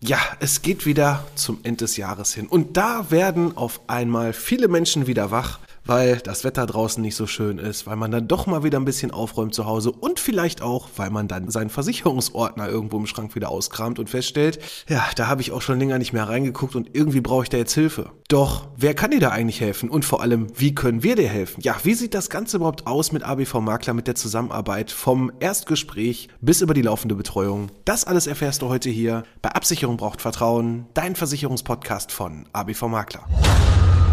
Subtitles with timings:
[0.00, 2.46] Ja, es geht wieder zum Ende des Jahres hin.
[2.46, 7.26] Und da werden auf einmal viele Menschen wieder wach, weil das Wetter draußen nicht so
[7.26, 10.62] schön ist, weil man dann doch mal wieder ein bisschen aufräumt zu Hause und vielleicht
[10.62, 15.26] auch, weil man dann seinen Versicherungsordner irgendwo im Schrank wieder auskramt und feststellt, ja, da
[15.26, 18.10] habe ich auch schon länger nicht mehr reingeguckt und irgendwie brauche ich da jetzt Hilfe.
[18.28, 19.88] Doch, wer kann dir da eigentlich helfen?
[19.88, 21.62] Und vor allem, wie können wir dir helfen?
[21.62, 26.28] Ja, wie sieht das Ganze überhaupt aus mit ABV Makler, mit der Zusammenarbeit vom Erstgespräch
[26.42, 27.70] bis über die laufende Betreuung?
[27.86, 33.26] Das alles erfährst du heute hier bei Absicherung braucht Vertrauen, dein Versicherungspodcast von ABV Makler.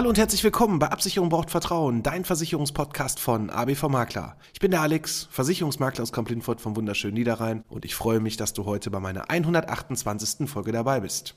[0.00, 4.38] Hallo und herzlich willkommen bei Absicherung braucht Vertrauen, dein Versicherungspodcast von ABV Makler.
[4.54, 8.54] Ich bin der Alex, Versicherungsmakler aus Kamp-Lindfort vom wunderschönen Niederrhein und ich freue mich, dass
[8.54, 10.48] du heute bei meiner 128.
[10.48, 11.34] Folge dabei bist.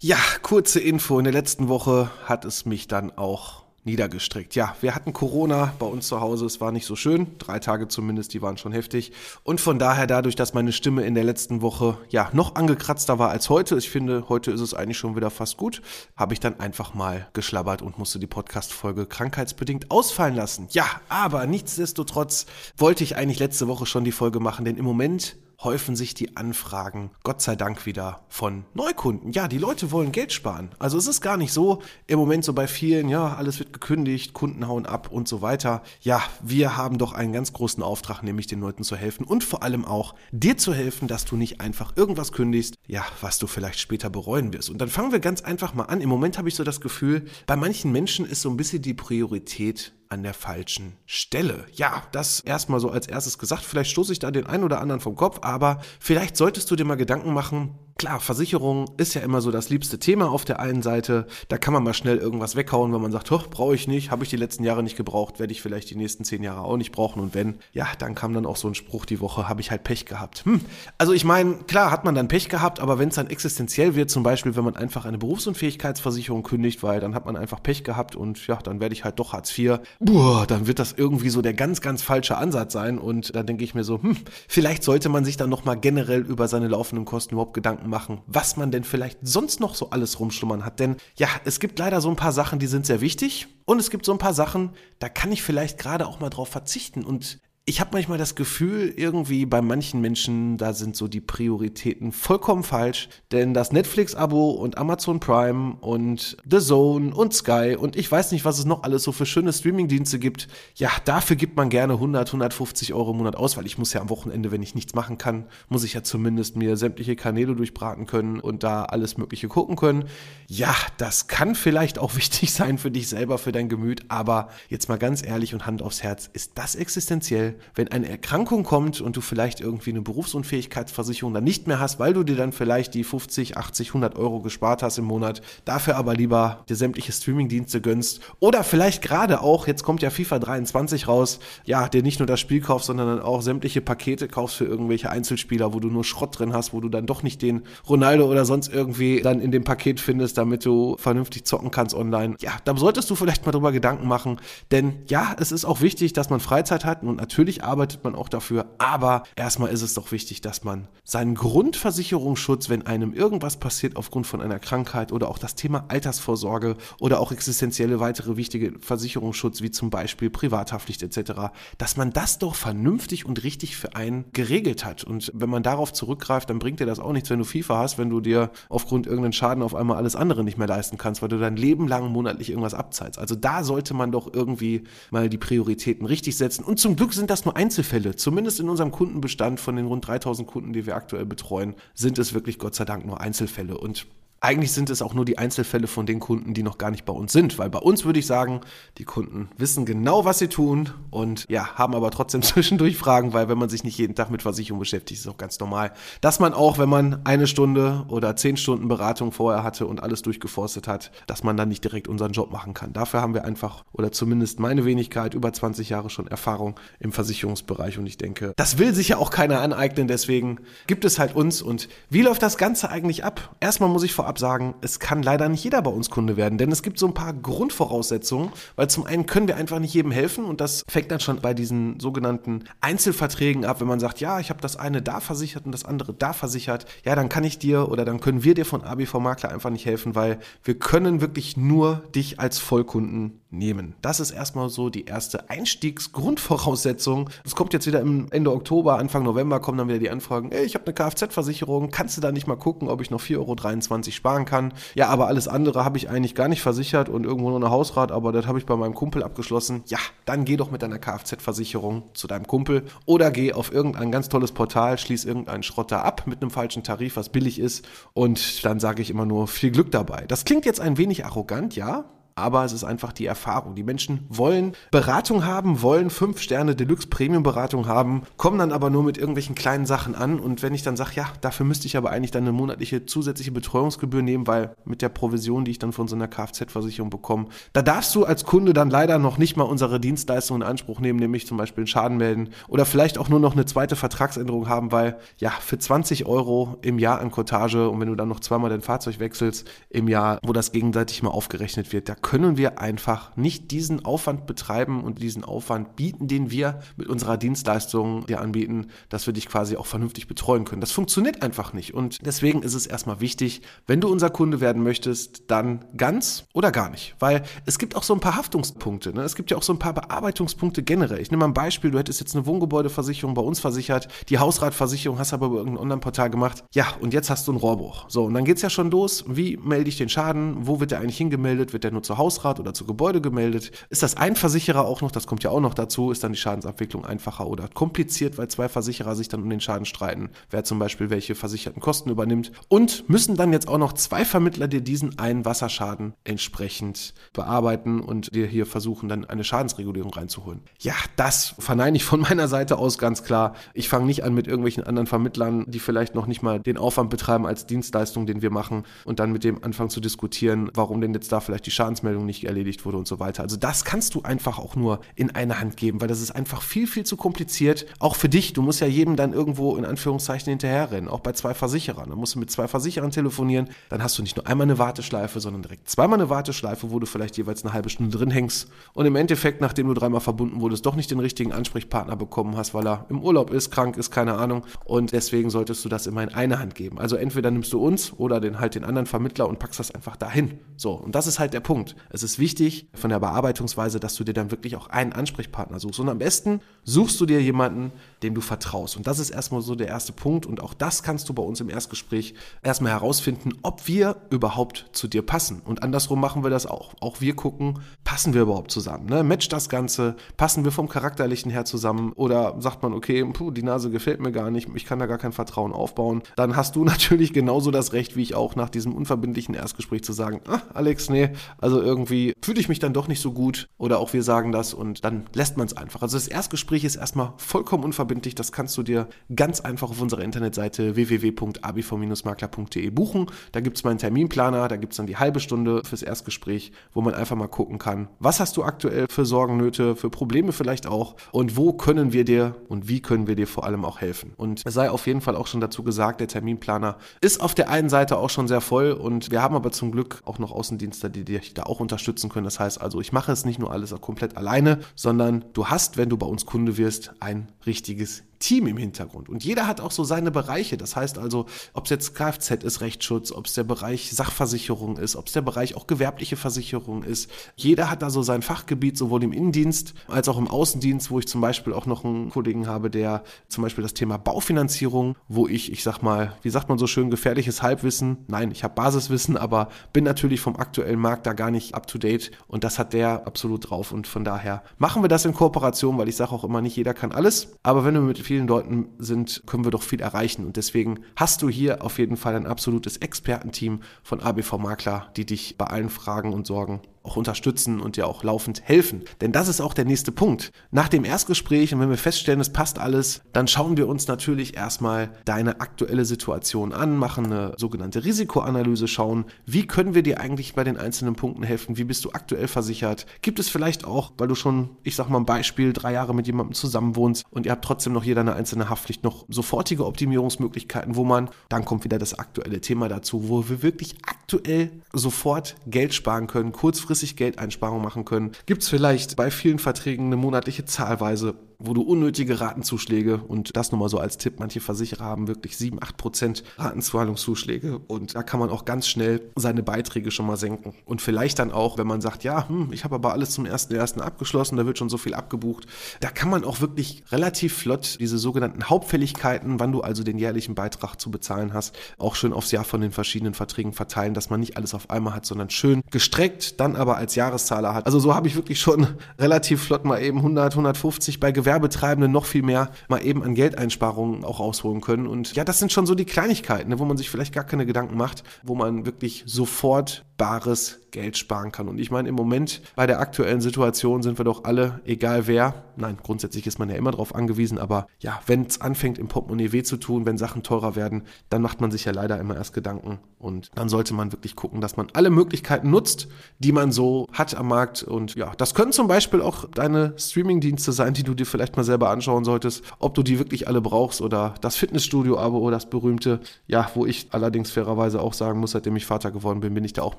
[0.00, 1.18] Ja, kurze Info.
[1.18, 4.54] In der letzten Woche hat es mich dann auch niedergestreckt.
[4.54, 6.46] Ja, wir hatten Corona bei uns zu Hause.
[6.46, 7.38] Es war nicht so schön.
[7.38, 9.12] Drei Tage zumindest, die waren schon heftig.
[9.42, 13.30] Und von daher, dadurch, dass meine Stimme in der letzten Woche ja noch angekratzter war
[13.30, 15.80] als heute, ich finde, heute ist es eigentlich schon wieder fast gut,
[16.16, 20.68] habe ich dann einfach mal geschlabbert und musste die Podcast-Folge krankheitsbedingt ausfallen lassen.
[20.70, 25.36] Ja, aber nichtsdestotrotz wollte ich eigentlich letzte Woche schon die Folge machen, denn im Moment
[25.62, 29.32] häufen sich die Anfragen, Gott sei Dank wieder, von Neukunden.
[29.32, 30.70] Ja, die Leute wollen Geld sparen.
[30.78, 34.32] Also es ist gar nicht so im Moment so bei vielen, ja, alles wird gekündigt,
[34.32, 35.82] Kunden hauen ab und so weiter.
[36.00, 39.62] Ja, wir haben doch einen ganz großen Auftrag, nämlich den Leuten zu helfen und vor
[39.62, 43.80] allem auch dir zu helfen, dass du nicht einfach irgendwas kündigst, ja, was du vielleicht
[43.80, 44.70] später bereuen wirst.
[44.70, 46.00] Und dann fangen wir ganz einfach mal an.
[46.00, 48.94] Im Moment habe ich so das Gefühl, bei manchen Menschen ist so ein bisschen die
[48.94, 51.64] Priorität an der falschen Stelle.
[51.72, 53.64] Ja, das erstmal so als erstes gesagt.
[53.64, 56.84] Vielleicht stoße ich da den einen oder anderen vom Kopf, aber vielleicht solltest du dir
[56.84, 60.80] mal Gedanken machen, Klar, Versicherung ist ja immer so das liebste Thema auf der einen
[60.80, 61.26] Seite.
[61.48, 64.24] Da kann man mal schnell irgendwas weghauen, wenn man sagt, hoch, brauche ich nicht, habe
[64.24, 66.92] ich die letzten Jahre nicht gebraucht, werde ich vielleicht die nächsten zehn Jahre auch nicht
[66.92, 67.20] brauchen.
[67.20, 69.84] Und wenn, ja, dann kam dann auch so ein Spruch die Woche, habe ich halt
[69.84, 70.46] Pech gehabt.
[70.46, 70.62] Hm.
[70.96, 74.08] Also ich meine, klar hat man dann Pech gehabt, aber wenn es dann existenziell wird,
[74.08, 78.16] zum Beispiel, wenn man einfach eine Berufsunfähigkeitsversicherung kündigt, weil dann hat man einfach Pech gehabt
[78.16, 81.42] und ja, dann werde ich halt doch Hartz IV, boah, dann wird das irgendwie so
[81.42, 82.98] der ganz, ganz falsche Ansatz sein.
[82.98, 84.16] Und da denke ich mir so, hm,
[84.48, 88.56] vielleicht sollte man sich dann nochmal generell über seine laufenden Kosten überhaupt Gedanken machen, was
[88.56, 90.80] man denn vielleicht sonst noch so alles rumschlummern hat.
[90.80, 93.48] Denn ja, es gibt leider so ein paar Sachen, die sind sehr wichtig.
[93.66, 96.48] Und es gibt so ein paar Sachen, da kann ich vielleicht gerade auch mal drauf
[96.48, 97.04] verzichten.
[97.04, 97.38] Und
[97.70, 102.64] ich habe manchmal das Gefühl, irgendwie bei manchen Menschen, da sind so die Prioritäten vollkommen
[102.64, 103.08] falsch.
[103.30, 108.44] Denn das Netflix-Abo und Amazon Prime und The Zone und Sky und ich weiß nicht,
[108.44, 110.48] was es noch alles so für schöne Streaming-Dienste gibt.
[110.74, 114.00] Ja, dafür gibt man gerne 100, 150 Euro im Monat aus, weil ich muss ja
[114.00, 118.04] am Wochenende, wenn ich nichts machen kann, muss ich ja zumindest mir sämtliche Kanäle durchbraten
[118.06, 120.06] können und da alles Mögliche gucken können.
[120.48, 124.88] Ja, das kann vielleicht auch wichtig sein für dich selber, für dein Gemüt, aber jetzt
[124.88, 127.59] mal ganz ehrlich und Hand aufs Herz, ist das existenziell?
[127.74, 132.12] Wenn eine Erkrankung kommt und du vielleicht irgendwie eine Berufsunfähigkeitsversicherung dann nicht mehr hast, weil
[132.12, 136.14] du dir dann vielleicht die 50, 80, 100 Euro gespart hast im Monat, dafür aber
[136.14, 141.40] lieber dir sämtliche Streamingdienste gönnst oder vielleicht gerade auch, jetzt kommt ja FIFA 23 raus,
[141.64, 145.10] ja, dir nicht nur das Spiel kaufst, sondern dann auch sämtliche Pakete kaufst für irgendwelche
[145.10, 148.44] Einzelspieler, wo du nur Schrott drin hast, wo du dann doch nicht den Ronaldo oder
[148.44, 152.36] sonst irgendwie dann in dem Paket findest, damit du vernünftig zocken kannst online.
[152.40, 154.40] Ja, da solltest du vielleicht mal drüber Gedanken machen,
[154.70, 158.14] denn ja, es ist auch wichtig, dass man Freizeit hat und natürlich Natürlich arbeitet man
[158.14, 163.56] auch dafür, aber erstmal ist es doch wichtig, dass man seinen Grundversicherungsschutz, wenn einem irgendwas
[163.56, 168.78] passiert aufgrund von einer Krankheit oder auch das Thema Altersvorsorge oder auch existenzielle weitere wichtige
[168.78, 174.26] Versicherungsschutz wie zum Beispiel Privathaftpflicht etc., dass man das doch vernünftig und richtig für einen
[174.34, 175.02] geregelt hat.
[175.02, 177.96] Und wenn man darauf zurückgreift, dann bringt dir das auch nichts, wenn du FIFA hast,
[177.96, 181.30] wenn du dir aufgrund irgendeinen Schaden auf einmal alles andere nicht mehr leisten kannst, weil
[181.30, 183.18] du dein Leben lang monatlich irgendwas abzahlst.
[183.18, 186.64] Also da sollte man doch irgendwie mal die Prioritäten richtig setzen.
[186.64, 188.16] Und zum Glück sind das nur Einzelfälle.
[188.16, 192.34] Zumindest in unserem Kundenbestand von den rund 3000 Kunden, die wir aktuell betreuen, sind es
[192.34, 193.78] wirklich Gott sei Dank nur Einzelfälle.
[193.78, 194.06] Und
[194.42, 197.12] eigentlich sind es auch nur die Einzelfälle von den Kunden, die noch gar nicht bei
[197.12, 198.62] uns sind, weil bei uns würde ich sagen,
[198.96, 203.50] die Kunden wissen genau, was sie tun und ja, haben aber trotzdem zwischendurch Fragen, weil
[203.50, 205.92] wenn man sich nicht jeden Tag mit Versicherung beschäftigt, ist es auch ganz normal,
[206.22, 210.22] dass man auch, wenn man eine Stunde oder zehn Stunden Beratung vorher hatte und alles
[210.22, 212.94] durchgeforstet hat, dass man dann nicht direkt unseren Job machen kann.
[212.94, 217.98] Dafür haben wir einfach, oder zumindest meine Wenigkeit, über 20 Jahre schon Erfahrung im Versicherungsbereich
[217.98, 221.60] und ich denke, das will sich ja auch keiner aneignen, deswegen gibt es halt uns
[221.60, 223.54] und wie läuft das Ganze eigentlich ab?
[223.60, 226.56] Erstmal muss ich vor vorab sagen, es kann leider nicht jeder bei uns Kunde werden,
[226.56, 230.12] denn es gibt so ein paar Grundvoraussetzungen, weil zum einen können wir einfach nicht jedem
[230.12, 234.38] helfen und das fängt dann schon bei diesen sogenannten Einzelverträgen ab, wenn man sagt, ja,
[234.38, 237.58] ich habe das eine da versichert und das andere da versichert, ja, dann kann ich
[237.58, 241.20] dir oder dann können wir dir von ABV Makler einfach nicht helfen, weil wir können
[241.20, 243.94] wirklich nur dich als Vollkunden nehmen.
[244.02, 247.30] Das ist erstmal so die erste Einstiegsgrundvoraussetzung.
[247.44, 250.64] Es kommt jetzt wieder im Ende Oktober, Anfang November kommen dann wieder die Anfragen, ey,
[250.64, 254.10] ich habe eine Kfz-Versicherung, kannst du da nicht mal gucken, ob ich noch 4,23 Euro
[254.10, 254.72] sparen kann?
[254.94, 258.12] Ja, aber alles andere habe ich eigentlich gar nicht versichert und irgendwo nur eine Hausrat,
[258.12, 259.82] aber das habe ich bei meinem Kumpel abgeschlossen.
[259.86, 264.28] Ja, dann geh doch mit deiner Kfz-Versicherung zu deinem Kumpel oder geh auf irgendein ganz
[264.28, 268.80] tolles Portal, schließ irgendeinen Schrotter ab mit einem falschen Tarif, was billig ist und dann
[268.80, 270.24] sage ich immer nur viel Glück dabei.
[270.28, 272.04] Das klingt jetzt ein wenig arrogant, ja,
[272.34, 273.74] aber es ist einfach die Erfahrung.
[273.74, 278.90] Die Menschen wollen Beratung haben, wollen 5 Sterne Deluxe Premium Beratung haben, kommen dann aber
[278.90, 281.96] nur mit irgendwelchen kleinen Sachen an und wenn ich dann sage, ja, dafür müsste ich
[281.96, 285.92] aber eigentlich dann eine monatliche zusätzliche Betreuungsgebühr nehmen, weil mit der Provision, die ich dann
[285.92, 289.64] von so einer Kfz-Versicherung bekomme, da darfst du als Kunde dann leider noch nicht mal
[289.64, 293.40] unsere Dienstleistung in Anspruch nehmen, nämlich zum Beispiel einen Schaden melden oder vielleicht auch nur
[293.40, 298.00] noch eine zweite Vertragsänderung haben, weil ja, für 20 Euro im Jahr an Cottage und
[298.00, 301.92] wenn du dann noch zweimal dein Fahrzeug wechselst im Jahr, wo das gegenseitig mal aufgerechnet
[301.92, 306.80] wird, da können wir einfach nicht diesen Aufwand betreiben und diesen Aufwand bieten, den wir
[306.96, 310.80] mit unserer Dienstleistung dir anbieten, dass wir dich quasi auch vernünftig betreuen können.
[310.80, 311.94] Das funktioniert einfach nicht.
[311.94, 316.70] Und deswegen ist es erstmal wichtig, wenn du unser Kunde werden möchtest, dann ganz oder
[316.72, 317.14] gar nicht.
[317.18, 319.12] Weil es gibt auch so ein paar Haftungspunkte.
[319.12, 319.22] Ne?
[319.22, 321.20] Es gibt ja auch so ein paar Bearbeitungspunkte generell.
[321.20, 325.18] Ich nehme mal ein Beispiel, du hättest jetzt eine Wohngebäudeversicherung bei uns versichert, die Hausratversicherung
[325.18, 326.64] hast du aber über irgendein Online-Portal gemacht.
[326.74, 328.06] Ja, und jetzt hast du einen Rohrbruch.
[328.08, 329.24] So, und dann geht es ja schon los.
[329.28, 330.66] Wie melde ich den Schaden?
[330.66, 331.72] Wo wird der eigentlich hingemeldet?
[331.72, 333.70] Wird der nur zu Hausrat oder zu Gebäude gemeldet.
[333.88, 336.38] Ist das ein Versicherer auch noch, das kommt ja auch noch dazu, ist dann die
[336.38, 340.80] Schadensabwicklung einfacher oder kompliziert, weil zwei Versicherer sich dann um den Schaden streiten, wer zum
[340.80, 342.50] Beispiel welche versicherten Kosten übernimmt.
[342.68, 348.34] Und müssen dann jetzt auch noch zwei Vermittler dir diesen einen Wasserschaden entsprechend bearbeiten und
[348.34, 350.62] dir hier versuchen, dann eine Schadensregulierung reinzuholen.
[350.80, 353.54] Ja, das verneine ich von meiner Seite aus ganz klar.
[353.72, 357.08] Ich fange nicht an mit irgendwelchen anderen Vermittlern, die vielleicht noch nicht mal den Aufwand
[357.08, 361.14] betreiben als Dienstleistung, den wir machen und dann mit dem anfangen zu diskutieren, warum denn
[361.14, 363.42] jetzt da vielleicht die Schadensmeldung nicht erledigt wurde und so weiter.
[363.42, 366.62] Also das kannst du einfach auch nur in eine Hand geben, weil das ist einfach
[366.62, 367.86] viel, viel zu kompliziert.
[367.98, 368.52] Auch für dich.
[368.52, 371.08] Du musst ja jedem dann irgendwo in Anführungszeichen hinterherrennen.
[371.08, 372.10] Auch bei zwei Versicherern.
[372.10, 373.68] Dann musst du mit zwei Versicherern telefonieren.
[373.88, 377.06] Dann hast du nicht nur einmal eine Warteschleife, sondern direkt zweimal eine Warteschleife, wo du
[377.06, 378.68] vielleicht jeweils eine halbe Stunde drin hängst.
[378.94, 382.74] Und im Endeffekt, nachdem du dreimal verbunden wurdest, doch nicht den richtigen Ansprechpartner bekommen hast,
[382.74, 384.64] weil er im Urlaub ist, krank ist, keine Ahnung.
[384.84, 386.98] Und deswegen solltest du das immer in eine Hand geben.
[386.98, 390.16] Also entweder nimmst du uns oder den halt den anderen Vermittler und packst das einfach
[390.16, 390.58] dahin.
[390.76, 390.92] So.
[390.92, 391.89] Und das ist halt der Punkt.
[392.10, 396.00] Es ist wichtig, von der Bearbeitungsweise, dass du dir dann wirklich auch einen Ansprechpartner suchst.
[396.00, 397.92] Und am besten suchst du dir jemanden,
[398.22, 398.96] dem du vertraust.
[398.96, 400.46] Und das ist erstmal so der erste Punkt.
[400.46, 405.08] Und auch das kannst du bei uns im Erstgespräch erstmal herausfinden, ob wir überhaupt zu
[405.08, 405.62] dir passen.
[405.64, 406.94] Und andersrum machen wir das auch.
[407.00, 409.06] Auch wir gucken, passen wir überhaupt zusammen?
[409.06, 409.22] Ne?
[409.22, 410.16] Matcht das Ganze?
[410.36, 412.12] Passen wir vom Charakterlichen her zusammen?
[412.12, 415.18] Oder sagt man, okay, puh, die Nase gefällt mir gar nicht, ich kann da gar
[415.18, 416.22] kein Vertrauen aufbauen?
[416.36, 420.12] Dann hast du natürlich genauso das Recht, wie ich auch nach diesem unverbindlichen Erstgespräch zu
[420.12, 423.98] sagen, ah, Alex, nee, also irgendwie fühle ich mich dann doch nicht so gut oder
[423.98, 426.02] auch wir sagen das und dann lässt man es einfach.
[426.02, 428.34] Also das Erstgespräch ist erstmal vollkommen unverbindlich.
[428.34, 433.26] Das kannst du dir ganz einfach auf unserer Internetseite www.abv-makler.de buchen.
[433.52, 437.00] Da gibt es meinen Terminplaner, da gibt es dann die halbe Stunde fürs Erstgespräch, wo
[437.00, 440.86] man einfach mal gucken kann, was hast du aktuell für Sorgen, Nöte, für Probleme vielleicht
[440.86, 444.32] auch und wo können wir dir und wie können wir dir vor allem auch helfen.
[444.36, 447.70] Und es sei auf jeden Fall auch schon dazu gesagt, der Terminplaner ist auf der
[447.70, 451.10] einen Seite auch schon sehr voll und wir haben aber zum Glück auch noch Außendienste,
[451.10, 452.44] die dich da auch unterstützen können.
[452.44, 456.08] Das heißt also, ich mache es nicht nur alles komplett alleine, sondern du hast, wenn
[456.08, 459.28] du bei uns Kunde wirst, ein richtiges Team im Hintergrund.
[459.28, 460.76] Und jeder hat auch so seine Bereiche.
[460.76, 465.14] Das heißt also, ob es jetzt Kfz ist, Rechtsschutz, ob es der Bereich Sachversicherung ist,
[465.14, 467.30] ob es der Bereich auch gewerbliche Versicherung ist.
[467.54, 471.28] Jeder hat da so sein Fachgebiet, sowohl im Innendienst als auch im Außendienst, wo ich
[471.28, 475.70] zum Beispiel auch noch einen Kollegen habe, der zum Beispiel das Thema Baufinanzierung, wo ich,
[475.70, 478.24] ich sag mal, wie sagt man so schön, gefährliches Halbwissen.
[478.26, 481.98] Nein, ich habe Basiswissen, aber bin natürlich vom aktuellen Markt da gar nicht up to
[481.98, 483.92] date und das hat der absolut drauf.
[483.92, 486.94] Und von daher machen wir das in Kooperation, weil ich sage auch immer, nicht jeder
[486.94, 487.52] kann alles.
[487.62, 490.46] Aber wenn du mit vielen Leuten sind, können wir doch viel erreichen.
[490.46, 495.26] Und deswegen hast du hier auf jeden Fall ein absolutes Expertenteam von ABV Makler, die
[495.26, 499.02] dich bei allen Fragen und Sorgen auch unterstützen und dir auch laufend helfen.
[499.20, 500.52] Denn das ist auch der nächste Punkt.
[500.70, 504.56] Nach dem Erstgespräch und wenn wir feststellen, es passt alles, dann schauen wir uns natürlich
[504.56, 510.54] erstmal deine aktuelle Situation an, machen eine sogenannte Risikoanalyse, schauen, wie können wir dir eigentlich
[510.54, 514.28] bei den einzelnen Punkten helfen, wie bist du aktuell versichert, gibt es vielleicht auch, weil
[514.28, 517.64] du schon, ich sag mal ein Beispiel, drei Jahre mit jemandem zusammenwohnst und ihr habt
[517.64, 522.18] trotzdem noch jeder eine einzelne Haftpflicht, noch sofortige Optimierungsmöglichkeiten, wo man, dann kommt wieder das
[522.18, 528.32] aktuelle Thema dazu, wo wir wirklich aktuell sofort Geld sparen können, kurzfristig Geldeinsparungen machen können.
[528.46, 533.70] Gibt es vielleicht bei vielen Verträgen eine monatliche Zahlweise wo du unnötige Ratenzuschläge und das
[533.70, 538.22] nur mal so als Tipp, manche Versicherer haben wirklich 7, 8 Prozent Ratenzahlungszuschläge und da
[538.22, 540.74] kann man auch ganz schnell seine Beiträge schon mal senken.
[540.86, 544.00] Und vielleicht dann auch, wenn man sagt, ja, hm, ich habe aber alles zum 1.1.
[544.00, 545.66] abgeschlossen, da wird schon so viel abgebucht,
[546.00, 550.54] da kann man auch wirklich relativ flott diese sogenannten Hauptfälligkeiten, wann du also den jährlichen
[550.54, 554.40] Beitrag zu bezahlen hast, auch schön aufs Jahr von den verschiedenen Verträgen verteilen, dass man
[554.40, 557.84] nicht alles auf einmal hat, sondern schön gestreckt, dann aber als Jahreszahler hat.
[557.84, 558.86] Also so habe ich wirklich schon
[559.18, 563.34] relativ flott mal eben 100, 150 bei Gewerbe Gewerbetreibende noch viel mehr mal eben an
[563.34, 565.08] Geldeinsparungen auch rausholen können.
[565.08, 567.66] Und ja, das sind schon so die Kleinigkeiten, ne, wo man sich vielleicht gar keine
[567.66, 571.68] Gedanken macht, wo man wirklich sofort bares Geld sparen kann.
[571.68, 575.64] Und ich meine, im Moment bei der aktuellen Situation sind wir doch alle, egal wer,
[575.80, 579.52] nein, grundsätzlich ist man ja immer darauf angewiesen, aber ja, wenn es anfängt, im Portemonnaie
[579.52, 582.52] weh zu tun, wenn Sachen teurer werden, dann macht man sich ja leider immer erst
[582.52, 582.98] Gedanken.
[583.18, 586.08] Und dann sollte man wirklich gucken, dass man alle Möglichkeiten nutzt,
[586.38, 587.82] die man so hat am Markt.
[587.82, 591.64] Und ja, das können zum Beispiel auch deine Streaming-Dienste sein, die du dir vielleicht mal
[591.64, 596.20] selber anschauen solltest, ob du die wirklich alle brauchst oder das Fitnessstudio-Abo oder das berühmte,
[596.46, 599.74] ja, wo ich allerdings fairerweise auch sagen muss, seitdem ich Vater geworden bin, bin ich
[599.74, 599.98] da auch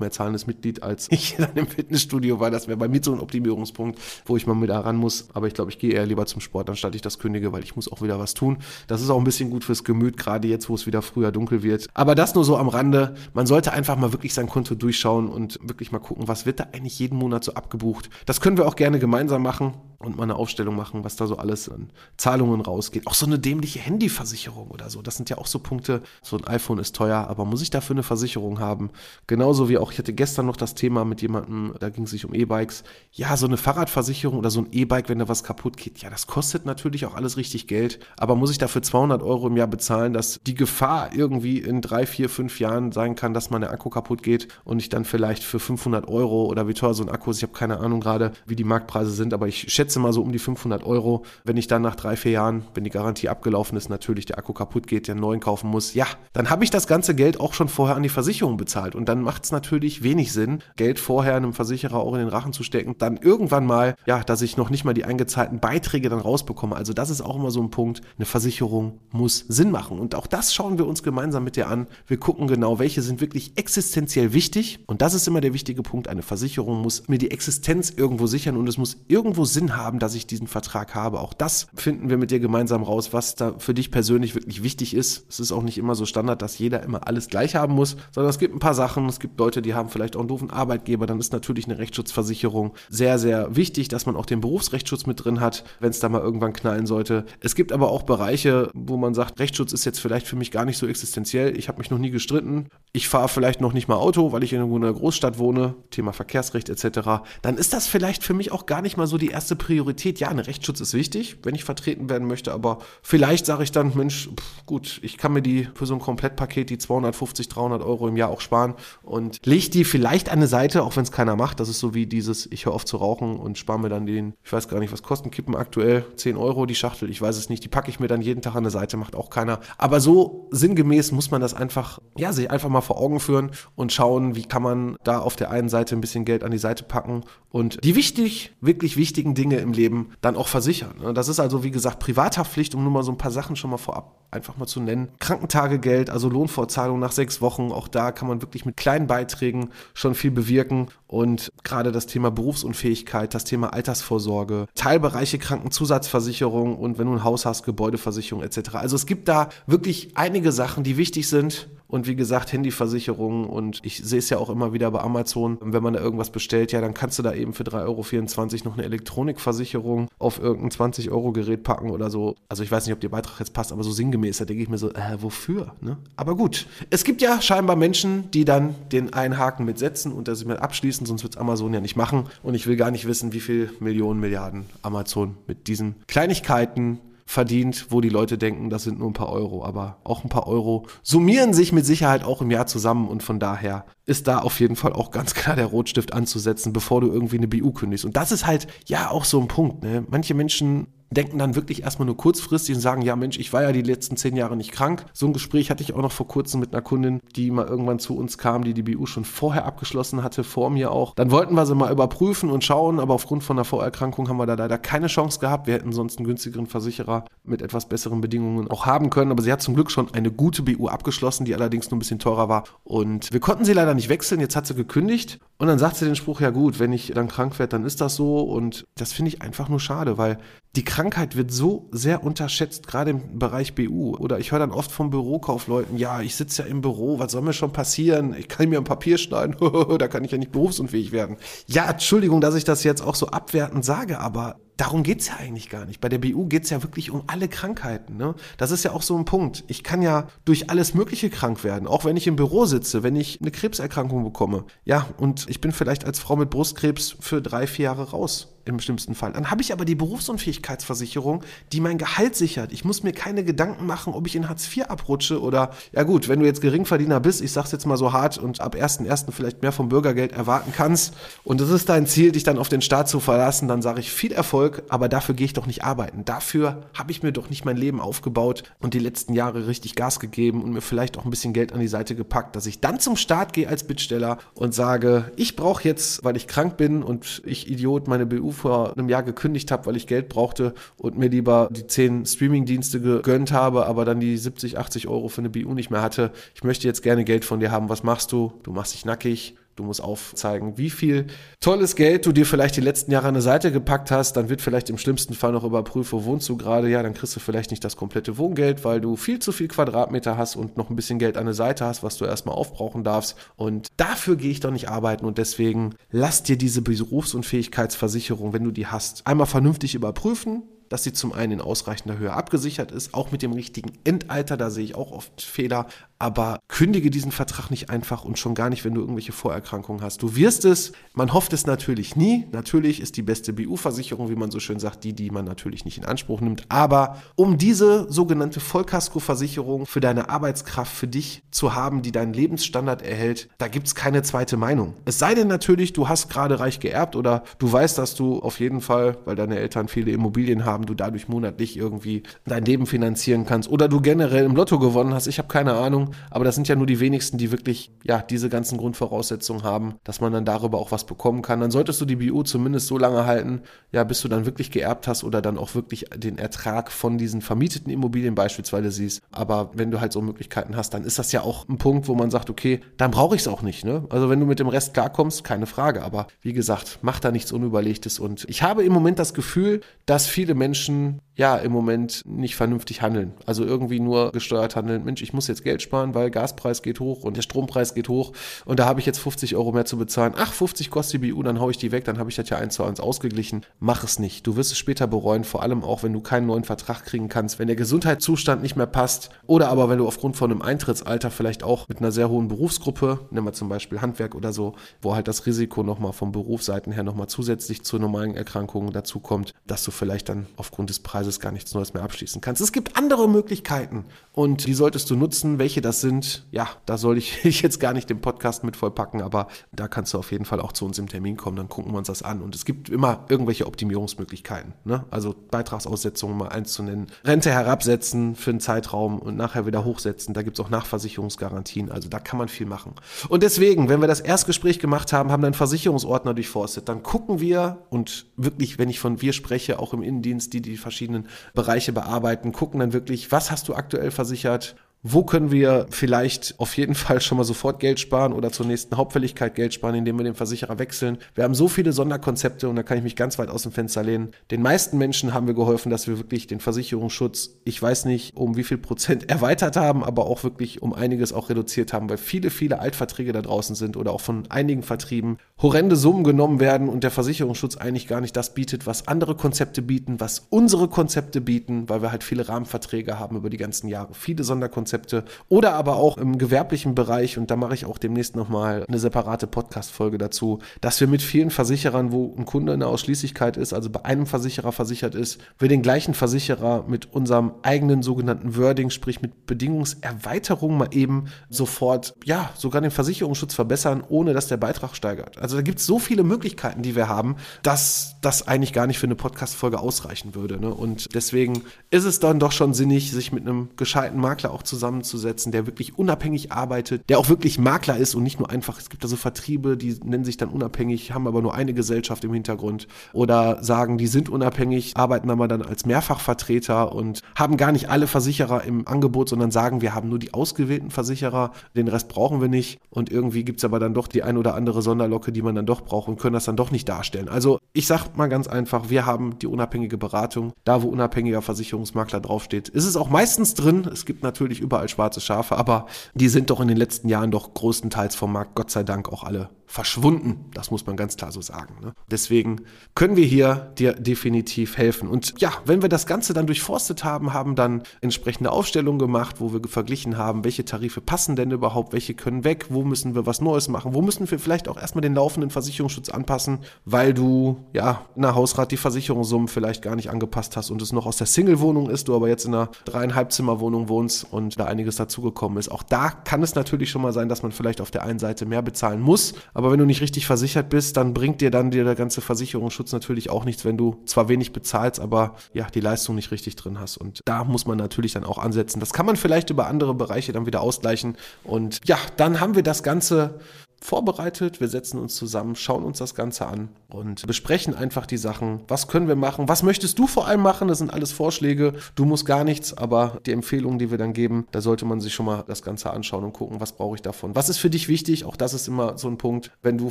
[0.00, 2.50] mehr zahlendes Mitglied als ich dann im Fitnessstudio war.
[2.50, 5.28] Das wäre bei mir so ein Optimierungspunkt, wo ich mal mit ran muss.
[5.34, 7.76] Aber ich glaube, ich gehe eher lieber zum Sport, anstatt ich das kündige, weil ich
[7.76, 8.58] muss auch wieder was tun.
[8.86, 11.62] Das ist auch ein bisschen gut fürs Gemüt, gerade jetzt, wo es wieder früher dunkel
[11.62, 11.88] wird.
[11.94, 13.14] Aber das nur so am Rande.
[13.34, 16.68] Man sollte einfach mal wirklich sein Konto durchschauen und wirklich mal gucken, was wird da
[16.72, 18.10] eigentlich jeden Monat so abgebucht.
[18.26, 21.36] Das können wir auch gerne gemeinsam machen und mal eine Aufstellung machen, was da so
[21.36, 23.06] alles an Zahlungen rausgeht.
[23.06, 25.02] Auch so eine dämliche Handyversicherung oder so.
[25.02, 26.02] Das sind ja auch so Punkte.
[26.22, 28.90] So ein iPhone ist teuer, aber muss ich dafür eine Versicherung haben?
[29.26, 32.24] Genauso wie auch, ich hatte gestern noch das Thema mit jemandem, da ging es sich
[32.24, 32.84] um E-Bikes.
[33.12, 35.98] Ja, so eine Fahrradversicherung oder so ein E-Bike, wenn da was kaputt geht.
[35.98, 38.00] Ja, das kostet natürlich auch alles richtig Geld.
[38.16, 42.06] Aber muss ich dafür 200 Euro im Jahr bezahlen, dass die Gefahr irgendwie in drei,
[42.06, 45.60] vier, fünf Jahren sein kann, dass meine Akku kaputt geht und ich dann vielleicht für
[45.60, 47.38] 500 Euro oder wie teuer so ein Akku ist.
[47.38, 50.32] Ich habe keine Ahnung gerade, wie die Marktpreise sind, aber ich schätze mal so um
[50.32, 51.24] die 500 Euro.
[51.44, 54.52] Wenn ich dann nach drei, vier Jahren, wenn die Garantie abgelaufen ist, natürlich der Akku
[54.52, 57.68] kaputt geht, der neuen kaufen muss, ja, dann habe ich das ganze Geld auch schon
[57.68, 58.94] vorher an die Versicherung bezahlt.
[58.94, 62.52] Und dann macht es natürlich wenig Sinn, Geld vorher einem Versicherer auch in den Rachen
[62.52, 62.96] zu stecken.
[62.98, 66.76] Dann irgendwann mal, ja, dass ich noch nicht mal die eingezahlten Beiträge dann rausbekomme.
[66.76, 68.02] Also das ist auch immer so ein Punkt.
[68.16, 69.98] Eine Versicherung muss Sinn machen.
[69.98, 71.86] Und auch das schauen wir uns gemeinsam mit dir an.
[72.06, 74.80] Wir gucken genau, welche sind wirklich existenziell wichtig.
[74.86, 76.08] Und das ist immer der wichtige Punkt.
[76.08, 80.14] Eine Versicherung muss mir die Existenz irgendwo sichern und es muss irgendwo Sinn haben, dass
[80.14, 81.20] ich diesen Vertrag habe.
[81.20, 84.94] Auch das finden wir mit dir gemeinsam raus, was da für dich persönlich wirklich wichtig
[84.94, 85.26] ist.
[85.28, 88.30] Es ist auch nicht immer so Standard, dass jeder immer alles gleich haben muss, sondern
[88.30, 89.06] es gibt ein paar Sachen.
[89.08, 91.06] Es gibt Leute, die haben vielleicht auch einen doofen Arbeitgeber.
[91.06, 95.31] Dann ist natürlich eine Rechtsschutzversicherung sehr, sehr wichtig, dass man auch den Berufsrechtsschutz mit drin
[95.40, 97.24] hat, wenn es da mal irgendwann knallen sollte.
[97.40, 100.64] Es gibt aber auch Bereiche, wo man sagt, Rechtsschutz ist jetzt vielleicht für mich gar
[100.64, 101.56] nicht so existenziell.
[101.56, 102.68] Ich habe mich noch nie gestritten.
[102.92, 105.74] Ich fahre vielleicht noch nicht mal Auto, weil ich in einer Großstadt wohne.
[105.90, 107.22] Thema Verkehrsrecht etc.
[107.42, 110.28] Dann ist das vielleicht für mich auch gar nicht mal so die erste Priorität ja,
[110.28, 114.28] ein Rechtsschutz ist wichtig, wenn ich vertreten werden möchte, aber vielleicht sage ich dann, Mensch,
[114.28, 118.16] pff, gut, ich kann mir die für so ein Komplettpaket die 250, 300 Euro im
[118.16, 121.60] Jahr auch sparen und lege die vielleicht an eine Seite, auch wenn es keiner macht.
[121.60, 124.34] Das ist so wie dieses, ich höre auf zu rauchen und spare mir dann den,
[124.44, 127.48] ich weiß gar nicht, was kosten Kippen aktuell, 10 Euro die Schachtel, ich weiß es
[127.48, 129.60] nicht, die packe ich mir dann jeden Tag an eine Seite, macht auch keiner.
[129.78, 133.92] Aber so sinngemäß muss man das einfach, ja, sich einfach mal vor Augen führen und
[133.92, 136.84] schauen, wie kann man da auf der einen Seite ein bisschen Geld an die Seite
[136.84, 140.94] packen und die wichtig, wirklich wichtigen Dinge im Leben dann auch versichern.
[141.00, 141.14] Ne?
[141.14, 143.76] Das ist also, wie gesagt, Privathaftpflicht, um nur mal so ein paar Sachen schon mal
[143.76, 145.08] vorab einfach mal zu nennen.
[145.18, 150.14] Krankentagegeld, also Lohnfortzahlung nach sechs Wochen, auch da kann man wirklich mit kleinen Beiträgen schon
[150.14, 150.88] viel bewirken.
[151.06, 154.66] Und gerade das Thema Berufsunfähigkeit, das Thema Altersvorsorge,
[155.12, 158.76] Teilbereiche Krankenzusatzversicherung und wenn du ein Haus hast, Gebäudeversicherung etc.
[158.76, 163.80] Also es gibt da wirklich einige Sachen, die wichtig sind und wie gesagt, Handyversicherung und
[163.82, 166.80] ich sehe es ja auch immer wieder bei Amazon, wenn man da irgendwas bestellt, ja,
[166.80, 171.90] dann kannst du da eben für 3,24 Euro noch eine Elektronikversicherung auf irgendein 20-Euro-Gerät packen
[171.90, 172.34] oder so.
[172.48, 174.70] Also ich weiß nicht, ob der Beitrag jetzt passt, aber so sinngemäß, da denke ich
[174.70, 175.74] mir so, äh, wofür?
[175.82, 175.98] Ne?
[176.16, 180.46] Aber gut, es gibt ja scheinbar Menschen, die dann den einen Haken mitsetzen und das
[180.46, 182.24] mit abschließen, sonst wird es Amazon ja nicht machen.
[182.42, 187.00] Und ich will gar nicht wissen, wie viel Millionen, Milliarden Amazon mit diesen Kleinigkeiten
[187.32, 189.64] verdient, wo die Leute denken, das sind nur ein paar Euro.
[189.64, 193.40] Aber auch ein paar Euro summieren sich mit Sicherheit auch im Jahr zusammen und von
[193.40, 197.38] daher ist da auf jeden Fall auch ganz klar der Rotstift anzusetzen, bevor du irgendwie
[197.38, 198.04] eine BU kündigst.
[198.04, 199.82] Und das ist halt ja auch so ein Punkt.
[199.82, 200.04] Ne?
[200.08, 203.72] Manche Menschen denken dann wirklich erstmal nur kurzfristig und sagen, ja Mensch, ich war ja
[203.72, 205.04] die letzten zehn Jahre nicht krank.
[205.12, 207.98] So ein Gespräch hatte ich auch noch vor kurzem mit einer Kundin, die mal irgendwann
[207.98, 211.14] zu uns kam, die die BU schon vorher abgeschlossen hatte, vor mir auch.
[211.14, 214.46] Dann wollten wir sie mal überprüfen und schauen, aber aufgrund von einer Vorerkrankung haben wir
[214.46, 215.66] da leider keine Chance gehabt.
[215.66, 219.52] Wir hätten sonst einen günstigeren Versicherer mit etwas besseren Bedingungen auch haben können, aber sie
[219.52, 222.64] hat zum Glück schon eine gute BU abgeschlossen, die allerdings nur ein bisschen teurer war.
[222.84, 226.04] Und wir konnten sie leider nicht wechseln, jetzt hat sie gekündigt und dann sagt sie
[226.04, 229.12] den Spruch, ja gut, wenn ich dann krank werde, dann ist das so und das
[229.12, 230.38] finde ich einfach nur schade, weil
[230.74, 234.16] die Krankheit wird so sehr unterschätzt, gerade im Bereich BU.
[234.16, 237.42] Oder ich höre dann oft von Bürokaufleuten, ja, ich sitze ja im Büro, was soll
[237.42, 238.34] mir schon passieren?
[238.36, 239.54] Ich kann mir ein Papier schneiden,
[239.98, 241.36] da kann ich ja nicht berufsunfähig werden.
[241.68, 245.70] Ja, Entschuldigung, dass ich das jetzt auch so abwertend sage, aber darum geht's ja eigentlich
[245.70, 246.00] gar nicht.
[246.00, 248.16] Bei der BU geht's ja wirklich um alle Krankheiten.
[248.16, 248.34] Ne?
[248.56, 249.62] Das ist ja auch so ein Punkt.
[249.68, 253.14] Ich kann ja durch alles Mögliche krank werden, auch wenn ich im Büro sitze, wenn
[253.14, 254.64] ich eine Krebserkrankung bekomme.
[254.84, 258.80] Ja, und ich bin vielleicht als Frau mit Brustkrebs für drei, vier Jahre raus im
[258.80, 259.32] schlimmsten Fall.
[259.32, 262.72] Dann habe ich aber die Berufsunfähigkeitsversicherung, die mein Gehalt sichert.
[262.72, 266.28] Ich muss mir keine Gedanken machen, ob ich in Hartz IV abrutsche oder, ja gut,
[266.28, 269.32] wenn du jetzt Geringverdiener bist, ich sag's jetzt mal so hart und ab 1.1.
[269.32, 271.14] vielleicht mehr vom Bürgergeld erwarten kannst
[271.44, 274.10] und es ist dein Ziel, dich dann auf den Staat zu verlassen, dann sage ich
[274.10, 276.24] viel Erfolg Erfolg, aber dafür gehe ich doch nicht arbeiten.
[276.24, 280.20] Dafür habe ich mir doch nicht mein Leben aufgebaut und die letzten Jahre richtig Gas
[280.20, 283.00] gegeben und mir vielleicht auch ein bisschen Geld an die Seite gepackt, dass ich dann
[283.00, 287.42] zum Start gehe als Bittsteller und sage, ich brauche jetzt, weil ich krank bin und
[287.44, 291.28] ich Idiot meine BU vor einem Jahr gekündigt habe, weil ich Geld brauchte und mir
[291.28, 295.74] lieber die zehn Streaming-Dienste gegönnt habe, aber dann die 70, 80 Euro für eine BU
[295.74, 296.30] nicht mehr hatte.
[296.54, 297.88] Ich möchte jetzt gerne Geld von dir haben.
[297.88, 298.52] Was machst du?
[298.62, 301.28] Du machst dich nackig Du musst aufzeigen, wie viel
[301.60, 304.34] tolles Geld du dir vielleicht die letzten Jahre an eine Seite gepackt hast.
[304.34, 306.88] Dann wird vielleicht im schlimmsten Fall noch überprüft, wo wohnst du gerade.
[306.88, 310.36] Ja, dann kriegst du vielleicht nicht das komplette Wohngeld, weil du viel zu viel Quadratmeter
[310.36, 313.36] hast und noch ein bisschen Geld an der Seite hast, was du erstmal aufbrauchen darfst.
[313.56, 315.24] Und dafür gehe ich doch nicht arbeiten.
[315.24, 321.14] Und deswegen lass dir diese Berufsunfähigkeitsversicherung, wenn du die hast, einmal vernünftig überprüfen dass sie
[321.14, 324.94] zum einen in ausreichender Höhe abgesichert ist, auch mit dem richtigen Endalter, da sehe ich
[324.94, 325.86] auch oft Fehler,
[326.22, 330.22] aber kündige diesen Vertrag nicht einfach und schon gar nicht, wenn du irgendwelche Vorerkrankungen hast.
[330.22, 332.46] Du wirst es, man hofft es natürlich nie.
[332.52, 335.98] Natürlich ist die beste BU-Versicherung, wie man so schön sagt, die, die man natürlich nicht
[335.98, 336.64] in Anspruch nimmt.
[336.68, 343.02] Aber um diese sogenannte Vollkasko-Versicherung für deine Arbeitskraft, für dich zu haben, die deinen Lebensstandard
[343.02, 344.94] erhält, da gibt es keine zweite Meinung.
[345.04, 348.60] Es sei denn natürlich, du hast gerade reich geerbt oder du weißt, dass du auf
[348.60, 353.44] jeden Fall, weil deine Eltern viele Immobilien haben, du dadurch monatlich irgendwie dein Leben finanzieren
[353.44, 355.26] kannst oder du generell im Lotto gewonnen hast.
[355.26, 358.48] Ich habe keine Ahnung aber das sind ja nur die wenigsten, die wirklich ja diese
[358.48, 361.60] ganzen Grundvoraussetzungen haben, dass man dann darüber auch was bekommen kann.
[361.60, 365.08] Dann solltest du die BU zumindest so lange halten, ja, bis du dann wirklich geerbt
[365.08, 369.22] hast oder dann auch wirklich den Ertrag von diesen vermieteten Immobilien beispielsweise siehst.
[369.30, 372.14] Aber wenn du halt so Möglichkeiten hast, dann ist das ja auch ein Punkt, wo
[372.14, 373.84] man sagt, okay, dann brauche ich es auch nicht.
[373.84, 374.04] Ne?
[374.10, 376.02] Also wenn du mit dem Rest klarkommst, keine Frage.
[376.02, 378.18] Aber wie gesagt, mach da nichts Unüberlegtes.
[378.18, 383.02] Und ich habe im Moment das Gefühl, dass viele Menschen ja im Moment nicht vernünftig
[383.02, 383.32] handeln.
[383.46, 385.04] Also irgendwie nur gesteuert handeln.
[385.04, 388.32] Mensch, ich muss jetzt Geld sparen, weil Gaspreis geht hoch und der Strompreis geht hoch
[388.64, 390.34] und da habe ich jetzt 50 Euro mehr zu bezahlen.
[390.36, 392.58] Ach, 50 kostet die BU, dann haue ich die weg, dann habe ich das ja
[392.58, 393.64] eins zu eins ausgeglichen.
[393.78, 394.46] Mach es nicht.
[394.46, 397.58] Du wirst es später bereuen, vor allem auch, wenn du keinen neuen Vertrag kriegen kannst,
[397.58, 401.62] wenn der Gesundheitszustand nicht mehr passt oder aber wenn du aufgrund von einem Eintrittsalter vielleicht
[401.62, 405.28] auch mit einer sehr hohen Berufsgruppe, nehmen wir zum Beispiel Handwerk oder so, wo halt
[405.28, 409.90] das Risiko nochmal vom Berufsseiten her nochmal zusätzlich zu normalen Erkrankungen dazu kommt, dass du
[409.90, 412.60] vielleicht dann aufgrund des Preises Preises gar nichts Neues mehr abschließen kannst.
[412.60, 415.60] Es gibt andere Möglichkeiten und die solltest du nutzen.
[415.60, 419.46] Welche das sind, ja, da soll ich jetzt gar nicht den Podcast mit vollpacken, aber
[419.70, 421.98] da kannst du auf jeden Fall auch zu uns im Termin kommen, dann gucken wir
[421.98, 422.42] uns das an.
[422.42, 424.72] Und es gibt immer irgendwelche Optimierungsmöglichkeiten.
[424.84, 425.04] Ne?
[425.10, 430.34] Also Beitragsaussetzungen mal eins zu nennen, Rente herabsetzen für einen Zeitraum und nachher wieder hochsetzen.
[430.34, 431.92] Da gibt es auch Nachversicherungsgarantien.
[431.92, 432.94] Also da kann man viel machen.
[433.28, 437.78] Und deswegen, wenn wir das Erstgespräch gemacht haben, haben dann Versicherungsordner durchforstet, dann gucken wir
[437.90, 441.92] und wirklich, wenn ich von wir spreche, auch im Innendienst, die die verschiedenen verschiedenen Bereiche
[441.92, 446.94] bearbeiten, gucken dann wirklich, was hast du aktuell versichert, wo können wir vielleicht auf jeden
[446.94, 450.36] Fall schon mal sofort Geld sparen oder zur nächsten Hauptfälligkeit Geld sparen, indem wir den
[450.36, 451.18] Versicherer wechseln?
[451.34, 454.04] Wir haben so viele Sonderkonzepte und da kann ich mich ganz weit aus dem Fenster
[454.04, 454.30] lehnen.
[454.52, 458.56] Den meisten Menschen haben wir geholfen, dass wir wirklich den Versicherungsschutz, ich weiß nicht, um
[458.56, 462.50] wie viel Prozent erweitert haben, aber auch wirklich um einiges auch reduziert haben, weil viele,
[462.50, 467.02] viele Altverträge da draußen sind oder auch von einigen Vertrieben horrende Summen genommen werden und
[467.02, 471.88] der Versicherungsschutz eigentlich gar nicht das bietet, was andere Konzepte bieten, was unsere Konzepte bieten,
[471.88, 475.96] weil wir halt viele Rahmenverträge haben über die ganzen Jahre, viele Sonderkonzepte Konzepte oder aber
[475.96, 480.58] auch im gewerblichen Bereich und da mache ich auch demnächst nochmal eine separate Podcast-Folge dazu,
[480.82, 484.26] dass wir mit vielen Versicherern, wo ein Kunde in der Ausschließlichkeit ist, also bei einem
[484.26, 490.76] Versicherer versichert ist, wir den gleichen Versicherer mit unserem eigenen sogenannten Wording, sprich mit Bedingungserweiterung
[490.76, 495.38] mal eben sofort, ja, sogar den Versicherungsschutz verbessern, ohne dass der Beitrag steigert.
[495.38, 498.98] Also da gibt es so viele Möglichkeiten, die wir haben, dass das eigentlich gar nicht
[498.98, 500.60] für eine Podcast-Folge ausreichen würde.
[500.60, 500.72] Ne?
[500.72, 505.52] Und deswegen ist es dann doch schon sinnig, sich mit einem gescheiten Makler auch zusammenzusetzen,
[505.52, 509.04] der wirklich unabhängig arbeitet, der auch wirklich Makler ist und nicht nur einfach, es gibt
[509.04, 512.88] da so Vertriebe, die nennen sich dann unabhängig, haben aber nur eine Gesellschaft im Hintergrund
[513.12, 518.08] oder sagen, die sind unabhängig, arbeiten aber dann als Mehrfachvertreter und haben gar nicht alle
[518.08, 522.48] Versicherer im Angebot, sondern sagen, wir haben nur die ausgewählten Versicherer, den Rest brauchen wir
[522.48, 525.54] nicht und irgendwie gibt es aber dann doch die ein oder andere Sonderlocke, die man
[525.54, 527.28] dann doch braucht und können das dann doch nicht darstellen.
[527.28, 532.20] Also ich sag mal ganz einfach, wir haben die unabhängige Beratung, da wo unabhängiger Versicherungsmakler
[532.20, 533.88] draufsteht, ist es auch meistens drin.
[533.92, 537.52] Es gibt natürlich überall schwarze Schafe, aber die sind doch in den letzten Jahren doch
[537.52, 540.50] größtenteils vom Markt, Gott sei Dank, auch alle verschwunden.
[540.52, 541.76] Das muss man ganz klar so sagen.
[541.80, 541.94] Ne?
[542.10, 542.60] Deswegen
[542.94, 545.08] können wir hier dir definitiv helfen.
[545.08, 549.54] Und ja, wenn wir das Ganze dann durchforstet haben, haben dann entsprechende Aufstellungen gemacht, wo
[549.54, 553.40] wir verglichen haben, welche Tarife passen denn überhaupt, welche können weg, wo müssen wir was
[553.40, 558.04] Neues machen, wo müssen wir vielleicht auch erstmal den laufenden Versicherungsschutz anpassen, weil du ja
[558.14, 561.26] in der Hausrat die Versicherungssummen vielleicht gar nicht angepasst hast und es noch aus der
[561.26, 565.70] Single-Wohnung ist, du aber jetzt in einer dreieinhalb Zimmer-Wohnung wohnst und da einiges dazugekommen ist.
[565.70, 568.44] Auch da kann es natürlich schon mal sein, dass man vielleicht auf der einen Seite
[568.44, 571.84] mehr bezahlen muss, aber wenn du nicht richtig versichert bist, dann bringt dir dann dir
[571.84, 576.16] der ganze Versicherungsschutz natürlich auch nichts, wenn du zwar wenig bezahlst, aber ja, die Leistung
[576.16, 576.96] nicht richtig drin hast.
[576.96, 578.80] Und da muss man natürlich dann auch ansetzen.
[578.80, 581.16] Das kann man vielleicht über andere Bereiche dann wieder ausgleichen.
[581.44, 583.38] Und ja, dann haben wir das Ganze
[583.82, 584.60] vorbereitet.
[584.60, 588.60] Wir setzen uns zusammen, schauen uns das Ganze an und besprechen einfach die Sachen.
[588.68, 589.48] Was können wir machen?
[589.48, 590.68] Was möchtest du vor allem machen?
[590.68, 591.74] Das sind alles Vorschläge.
[591.96, 595.12] Du musst gar nichts, aber die Empfehlungen, die wir dann geben, da sollte man sich
[595.12, 597.34] schon mal das Ganze anschauen und gucken, was brauche ich davon?
[597.34, 598.24] Was ist für dich wichtig?
[598.24, 599.90] Auch das ist immer so ein Punkt, wenn du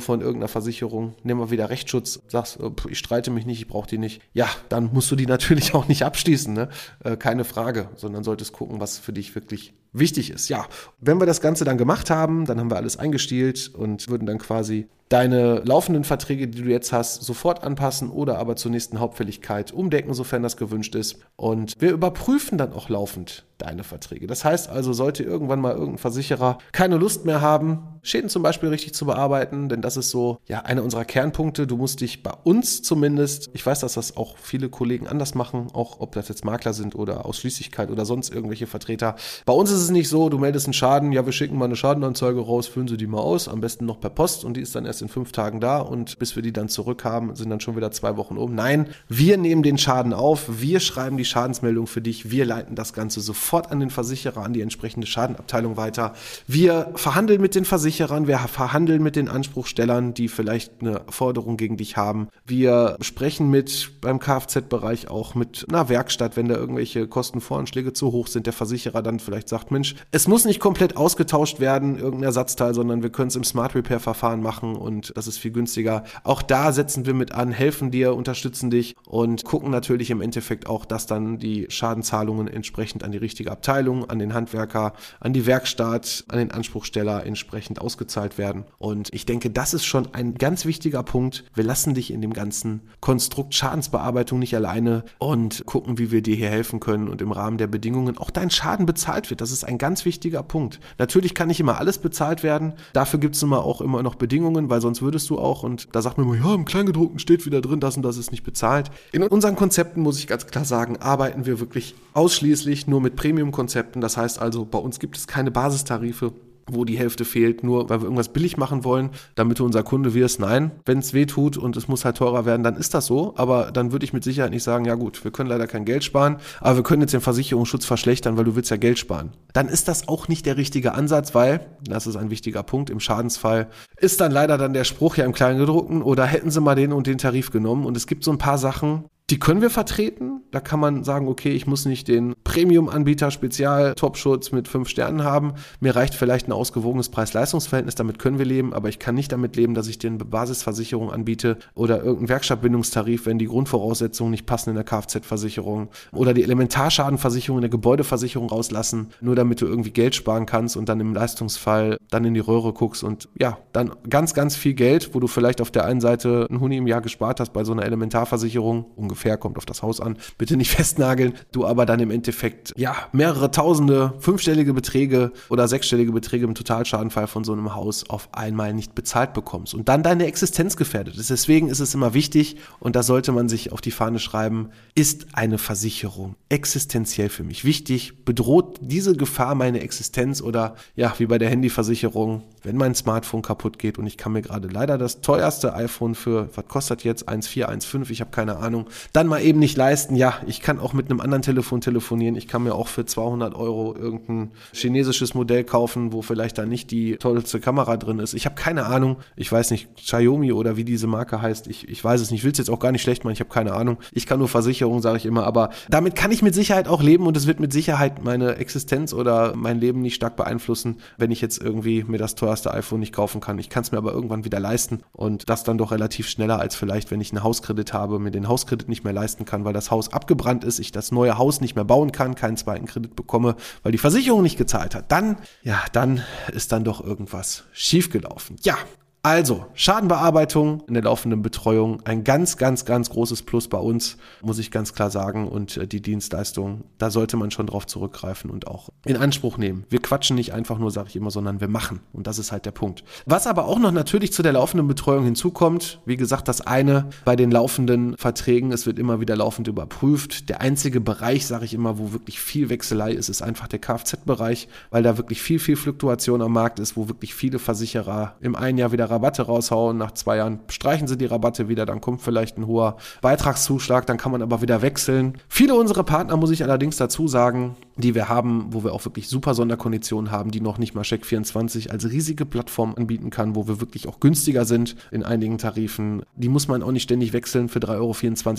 [0.00, 3.88] von irgendeiner Versicherung, nehmen wir wieder Rechtsschutz, sagst, oh, ich streite mich nicht, ich brauche
[3.88, 4.22] die nicht.
[4.32, 6.68] Ja, dann musst du die natürlich auch nicht abschließen, ne?
[7.04, 10.48] Äh, keine Frage, sondern solltest gucken, was für dich wirklich wichtig ist.
[10.48, 10.66] Ja,
[11.00, 14.38] wenn wir das Ganze dann gemacht haben, dann haben wir alles eingestielt und würden dann
[14.38, 19.70] quasi deine laufenden Verträge, die du jetzt hast, sofort anpassen oder aber zur nächsten Hauptfälligkeit
[19.70, 21.18] umdecken, sofern das gewünscht ist.
[21.36, 24.26] Und wir überprüfen dann auch laufend deine Verträge.
[24.26, 28.68] Das heißt also, sollte irgendwann mal irgendein Versicherer keine Lust mehr haben, Schäden zum Beispiel
[28.68, 31.68] richtig zu bearbeiten, denn das ist so, ja, einer unserer Kernpunkte.
[31.68, 35.68] Du musst dich bei uns zumindest, ich weiß, dass das auch viele Kollegen anders machen,
[35.72, 39.14] auch ob das jetzt Makler sind oder Ausschließlichkeit oder sonst irgendwelche Vertreter.
[39.46, 41.76] Bei uns ist es nicht so, du meldest einen Schaden, ja, wir schicken mal eine
[41.76, 44.74] Schadenanzeige raus, füllen sie die mal aus, am besten noch per Post und die ist
[44.74, 47.76] dann erst in fünf Tagen da und bis wir die dann zurückhaben, sind dann schon
[47.76, 48.54] wieder zwei Wochen um.
[48.54, 52.92] Nein, wir nehmen den Schaden auf, wir schreiben die Schadensmeldung für dich, wir leiten das
[52.92, 56.14] Ganze sofort an den Versicherer, an die entsprechende Schadenabteilung weiter.
[56.46, 61.76] Wir verhandeln mit den Versicherern, wir verhandeln mit den Anspruchstellern, die vielleicht eine Forderung gegen
[61.76, 62.28] dich haben.
[62.46, 68.26] Wir sprechen mit beim Kfz-Bereich auch mit einer Werkstatt, wenn da irgendwelche Kostenvoranschläge zu hoch
[68.26, 72.74] sind, der Versicherer dann vielleicht sagt, Mensch, es muss nicht komplett ausgetauscht werden, irgendein Ersatzteil,
[72.74, 76.04] sondern wir können es im Smart Repair Verfahren machen und das ist viel günstiger.
[76.24, 80.66] Auch da setzen wir mit an, helfen dir, unterstützen dich und gucken natürlich im Endeffekt
[80.66, 85.46] auch, dass dann die Schadenzahlungen entsprechend an die richtige Abteilung, an den Handwerker, an die
[85.46, 88.64] Werkstatt, an den Anspruchsteller entsprechend ausgezahlt werden.
[88.78, 91.44] Und ich denke, das ist schon ein ganz wichtiger Punkt.
[91.54, 96.36] Wir lassen dich in dem ganzen Konstrukt Schadensbearbeitung nicht alleine und gucken, wie wir dir
[96.36, 99.40] hier helfen können und im Rahmen der Bedingungen auch dein Schaden bezahlt wird.
[99.40, 100.80] Das ist ein ganz wichtiger Punkt.
[100.98, 102.74] Natürlich kann nicht immer alles bezahlt werden.
[102.92, 106.00] Dafür gibt es immer auch immer noch Bedingungen, weil sonst würdest du auch, und da
[106.00, 108.90] sagt man immer, ja, im Kleingedruckten steht wieder drin, das und das ist nicht bezahlt.
[109.12, 114.00] In unseren Konzepten muss ich ganz klar sagen, arbeiten wir wirklich ausschließlich nur mit Premium-Konzepten.
[114.00, 116.32] Das heißt also, bei uns gibt es keine Basistarife
[116.70, 120.40] wo die Hälfte fehlt, nur weil wir irgendwas billig machen wollen, damit unser Kunde wirst.
[120.40, 123.34] Nein, wenn es weh tut und es muss halt teurer werden, dann ist das so.
[123.36, 126.04] Aber dann würde ich mit Sicherheit nicht sagen, ja gut, wir können leider kein Geld
[126.04, 129.32] sparen, aber wir können jetzt den Versicherungsschutz verschlechtern, weil du willst ja Geld sparen.
[129.52, 133.00] Dann ist das auch nicht der richtige Ansatz, weil, das ist ein wichtiger Punkt, im
[133.00, 136.92] Schadensfall ist dann leider dann der Spruch ja im Kleingedruckten oder hätten sie mal den
[136.92, 137.84] und den Tarif genommen.
[137.86, 140.42] Und es gibt so ein paar Sachen, die können wir vertreten.
[140.50, 145.24] Da kann man sagen, okay, ich muss nicht den Premium-Anbieter Spezial Top-Schutz mit fünf Sternen
[145.24, 145.54] haben.
[145.80, 149.56] Mir reicht vielleicht ein ausgewogenes Preis-Leistungs-Verhältnis, damit können wir leben, aber ich kann nicht damit
[149.56, 154.68] leben, dass ich dir eine Basisversicherung anbiete oder irgendeinen Werkstattbindungstarif, wenn die Grundvoraussetzungen nicht passen
[154.68, 160.14] in der Kfz-Versicherung oder die Elementarschadenversicherung in der Gebäudeversicherung rauslassen, nur damit du irgendwie Geld
[160.14, 164.34] sparen kannst und dann im Leistungsfall dann in die Röhre guckst und ja, dann ganz,
[164.34, 167.40] ganz viel Geld, wo du vielleicht auf der einen Seite ein Huni im Jahr gespart
[167.40, 171.66] hast bei so einer Elementarversicherung, ungefähr kommt auf das Haus an, bitte nicht festnageln, du
[171.66, 177.44] aber dann im Endeffekt, ja, mehrere tausende, fünfstellige Beträge oder sechsstellige Beträge im Totalschadenfall von
[177.44, 181.30] so einem Haus auf einmal nicht bezahlt bekommst und dann deine Existenz gefährdet ist.
[181.30, 185.26] Deswegen ist es immer wichtig und da sollte man sich auf die Fahne schreiben, ist
[185.34, 191.38] eine Versicherung existenziell für mich wichtig, bedroht diese Gefahr meine Existenz oder ja, wie bei
[191.38, 195.74] der Handyversicherung, wenn mein Smartphone kaputt geht und ich kann mir gerade leider das teuerste
[195.74, 199.76] iPhone für, was kostet jetzt, 1,4, 1,5, ich habe keine Ahnung, dann mal eben nicht
[199.76, 200.16] leisten.
[200.16, 202.36] Ja, ich kann auch mit einem anderen Telefon telefonieren.
[202.36, 206.90] Ich kann mir auch für 200 Euro irgendein chinesisches Modell kaufen, wo vielleicht da nicht
[206.90, 208.34] die tollste Kamera drin ist.
[208.34, 209.18] Ich habe keine Ahnung.
[209.36, 211.66] Ich weiß nicht, Xiaomi oder wie diese Marke heißt.
[211.66, 212.40] Ich, ich weiß es nicht.
[212.40, 213.34] Ich will es jetzt auch gar nicht schlecht machen.
[213.34, 213.98] Ich habe keine Ahnung.
[214.12, 215.44] Ich kann nur Versicherung, sage ich immer.
[215.44, 219.12] Aber damit kann ich mit Sicherheit auch leben und es wird mit Sicherheit meine Existenz
[219.12, 223.12] oder mein Leben nicht stark beeinflussen, wenn ich jetzt irgendwie mir das teuerste iPhone nicht
[223.12, 223.58] kaufen kann.
[223.58, 226.74] Ich kann es mir aber irgendwann wieder leisten und das dann doch relativ schneller als
[226.74, 229.90] vielleicht, wenn ich einen Hauskredit habe, mir den Hauskredit nicht mehr leisten kann, weil das
[229.90, 233.56] Haus abgebrannt ist, ich das neue Haus nicht mehr bauen kann, keinen zweiten Kredit bekomme,
[233.82, 235.10] weil die Versicherung nicht gezahlt hat.
[235.10, 238.56] Dann, ja, dann ist dann doch irgendwas schiefgelaufen.
[238.62, 238.76] Ja,
[239.24, 244.58] also, Schadenbearbeitung in der laufenden Betreuung, ein ganz, ganz, ganz großes Plus bei uns, muss
[244.58, 245.46] ich ganz klar sagen.
[245.46, 249.84] Und äh, die Dienstleistung, da sollte man schon drauf zurückgreifen und auch in Anspruch nehmen.
[249.88, 252.00] Wir quatschen nicht einfach nur, sage ich immer, sondern wir machen.
[252.12, 253.04] Und das ist halt der Punkt.
[253.24, 257.36] Was aber auch noch natürlich zu der laufenden Betreuung hinzukommt, wie gesagt, das eine bei
[257.36, 260.48] den laufenden Verträgen, es wird immer wieder laufend überprüft.
[260.48, 264.66] Der einzige Bereich, sage ich immer, wo wirklich viel Wechselei ist, ist einfach der Kfz-Bereich,
[264.90, 268.78] weil da wirklich viel, viel Fluktuation am Markt ist, wo wirklich viele Versicherer im einen
[268.78, 272.58] Jahr wieder Rabatte raushauen, nach zwei Jahren streichen sie die Rabatte wieder, dann kommt vielleicht
[272.58, 275.38] ein hoher Beitragszuschlag, dann kann man aber wieder wechseln.
[275.48, 279.28] Viele unserer Partner, muss ich allerdings dazu sagen, die wir haben, wo wir auch wirklich
[279.28, 283.80] super Sonderkonditionen haben, die noch nicht mal Check24 als riesige Plattform anbieten kann, wo wir
[283.80, 286.22] wirklich auch günstiger sind in einigen Tarifen.
[286.36, 288.16] Die muss man auch nicht ständig wechseln für 3,24 Euro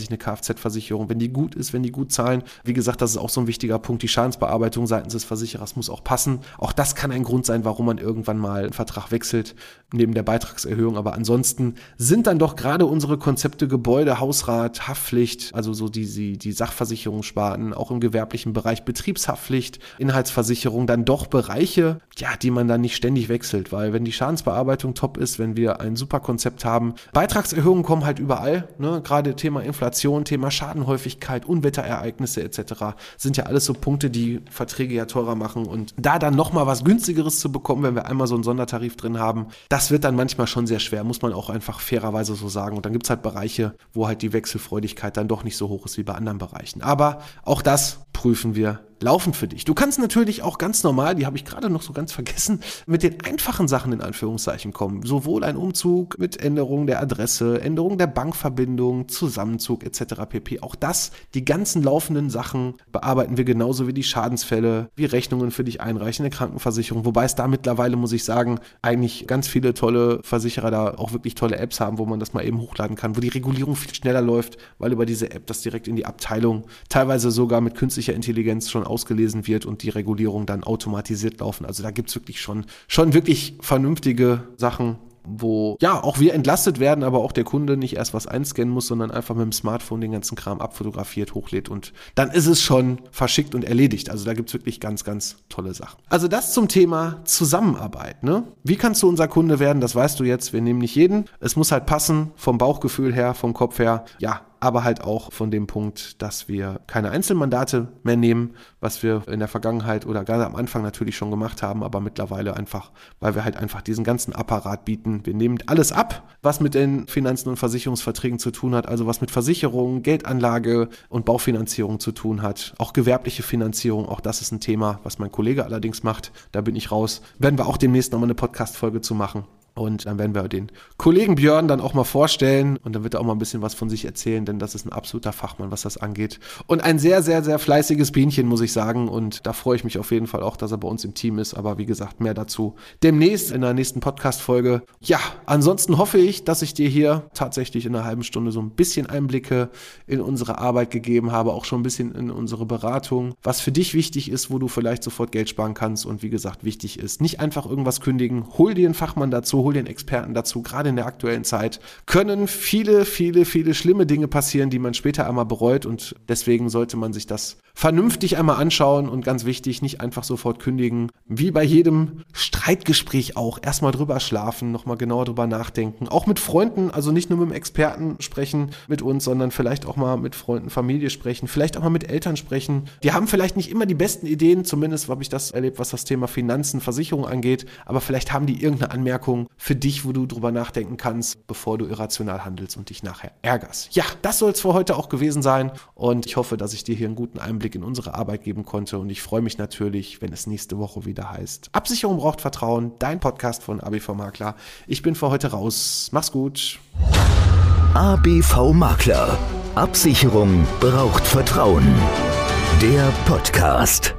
[0.10, 1.10] eine Kfz-Versicherung.
[1.10, 2.43] Wenn die gut ist, wenn die gut zahlen.
[2.63, 4.04] Wie gesagt, das ist auch so ein wichtiger Punkt.
[4.04, 6.39] Die Schadensbearbeitung seitens des Versicherers muss auch passen.
[6.58, 9.56] Auch das kann ein Grund sein, warum man irgendwann mal einen Vertrag wechselt,
[9.91, 10.98] neben der Beitragserhöhung.
[10.98, 16.52] Aber ansonsten sind dann doch gerade unsere Konzepte Gebäude, Hausrat, Haftpflicht, also so die, die,
[16.52, 22.82] Sachversicherungssparten, auch im gewerblichen Bereich Betriebs Betriebshaftpflicht, Inhaltsversicherung dann doch Bereiche, ja, die man dann
[22.82, 26.94] nicht ständig wechselt, weil wenn die Schadensbearbeitung top ist, wenn wir ein super Konzept haben,
[27.14, 29.02] Beitragserhöhungen kommen halt überall, ne?
[29.04, 32.96] gerade Thema Inflation, Thema Schadenhäufigkeit, Unwetterereignisse etc.
[33.18, 36.84] sind ja alles so Punkte, die Verträge ja teurer machen und da dann nochmal was
[36.84, 40.48] günstigeres zu bekommen, wenn wir einmal so einen Sondertarif drin haben, das wird dann manchmal
[40.48, 43.22] schon sehr schwer, muss man auch einfach fairerweise so sagen und dann gibt es halt
[43.22, 46.82] Bereiche, wo halt die Wechselfreudigkeit dann doch nicht so hoch ist wie bei anderen Bereichen.
[46.82, 49.66] Aber auch das prüfen wir laufen für dich.
[49.66, 53.04] Du kannst natürlich auch ganz normal, die habe ich gerade noch so ganz vergessen, mit
[53.04, 55.04] den einfachen Sachen in Anführungszeichen kommen.
[55.04, 60.24] Sowohl ein Umzug mit Änderung der Adresse, Änderung der Bankverbindung, Zusammenzug etc.
[60.28, 60.62] pp.
[60.62, 65.63] Auch das, die ganzen laufenden Sachen bearbeiten wir genauso wie die Schadensfälle, wie Rechnungen für
[65.63, 67.06] dich einreichen, eine Krankenversicherung.
[67.06, 71.36] Wobei es da mittlerweile, muss ich sagen, eigentlich ganz viele tolle Versicherer da auch wirklich
[71.36, 74.22] tolle Apps haben, wo man das mal eben hochladen kann, wo die Regulierung viel schneller
[74.22, 78.70] läuft, weil über diese App das direkt in die Abteilung, teilweise sogar mit künstlicher Intelligenz
[78.70, 81.66] schon ausgelesen wird und die Regulierung dann automatisiert laufen.
[81.66, 86.80] Also da gibt es wirklich schon, schon wirklich vernünftige Sachen, wo ja auch wir entlastet
[86.80, 90.02] werden, aber auch der Kunde nicht erst was einscannen muss, sondern einfach mit dem Smartphone
[90.02, 94.10] den ganzen Kram abfotografiert, hochlädt und dann ist es schon verschickt und erledigt.
[94.10, 95.98] Also da gibt es wirklich ganz, ganz tolle Sachen.
[96.10, 98.24] Also das zum Thema Zusammenarbeit.
[98.24, 98.44] Ne?
[98.64, 99.80] Wie kannst du unser Kunde werden?
[99.80, 100.54] Das weißt du jetzt.
[100.54, 101.26] Wir nehmen nicht jeden.
[101.40, 104.06] Es muss halt passen vom Bauchgefühl her, vom Kopf her.
[104.20, 109.23] Ja, aber halt auch von dem Punkt, dass wir keine Einzelmandate mehr nehmen, was wir
[109.28, 113.36] in der Vergangenheit oder gerade am Anfang natürlich schon gemacht haben, aber mittlerweile einfach, weil
[113.36, 115.26] wir halt einfach diesen ganzen Apparat bieten.
[115.26, 119.19] Wir nehmen alles ab, was mit den Finanzen und Versicherungsverträgen zu tun hat, also was
[119.19, 122.73] mit Versicherungen, Geldanlage und Baufinanzierung zu tun hat.
[122.78, 126.32] Auch gewerbliche Finanzierung, auch das ist ein Thema, was mein Kollege allerdings macht.
[126.54, 127.21] Da bin ich raus.
[127.38, 129.43] Werden wir auch demnächst nochmal eine Podcast-Folge zu machen.
[129.76, 133.22] Und dann werden wir den Kollegen Björn dann auch mal vorstellen und dann wird er
[133.22, 135.82] auch mal ein bisschen was von sich erzählen, denn das ist ein absoluter Fachmann, was
[135.82, 136.40] das angeht.
[136.68, 139.08] Und ein sehr, sehr, sehr fleißiges Bienchen, muss ich sagen.
[139.08, 141.40] Und da freue ich mich auf jeden Fall auch, dass er bei uns im Team
[141.40, 141.56] ist.
[141.56, 144.84] Aber wie gesagt, mehr dazu demnächst in der nächsten Podcast-Folge.
[145.02, 148.72] Ja, ansonsten hoffe ich, dass ich dir hier tatsächlich in einer halben Stunde so ein
[148.72, 149.70] bisschen Einblicke
[150.06, 153.96] in unsere Arbeit gegeben habe, auch schon ein bisschen in unsere Beratung, was für dich
[153.96, 156.06] wichtig ist, wo du vielleicht sofort Geld sparen kannst.
[156.06, 159.73] Und wie gesagt, wichtig ist, nicht einfach irgendwas kündigen, hol dir einen Fachmann dazu hol
[159.73, 160.62] den Experten dazu.
[160.62, 165.28] Gerade in der aktuellen Zeit können viele, viele, viele schlimme Dinge passieren, die man später
[165.28, 169.99] einmal bereut und deswegen sollte man sich das vernünftig einmal anschauen und ganz wichtig, nicht
[169.99, 171.10] einfach sofort kündigen.
[171.26, 176.08] Wie bei jedem Streitgespräch auch, erstmal drüber schlafen, nochmal genauer drüber nachdenken.
[176.08, 179.95] Auch mit Freunden, also nicht nur mit dem Experten sprechen mit uns, sondern vielleicht auch
[179.95, 182.84] mal mit Freunden, Familie sprechen, vielleicht auch mal mit Eltern sprechen.
[183.02, 186.06] Die haben vielleicht nicht immer die besten Ideen, zumindest habe ich das erlebt, was das
[186.06, 190.52] Thema Finanzen, Versicherung angeht, aber vielleicht haben die irgendeine Anmerkung für dich, wo du drüber
[190.52, 193.96] nachdenken kannst, bevor du irrational handelst und dich nachher ärgerst.
[193.96, 196.96] Ja, das soll es für heute auch gewesen sein und ich hoffe, dass ich dir
[196.96, 200.34] hier einen guten Einblick in unsere Arbeit geben konnte und ich freue mich natürlich, wenn
[200.34, 201.70] es nächste Woche wieder heißt.
[201.72, 204.56] Absicherung braucht Vertrauen, dein Podcast von ABV Makler.
[204.88, 206.10] Ich bin für heute raus.
[206.12, 206.80] Mach's gut.
[207.94, 209.38] ABV Makler.
[209.76, 211.86] Absicherung braucht Vertrauen.
[212.82, 214.16] Der Podcast.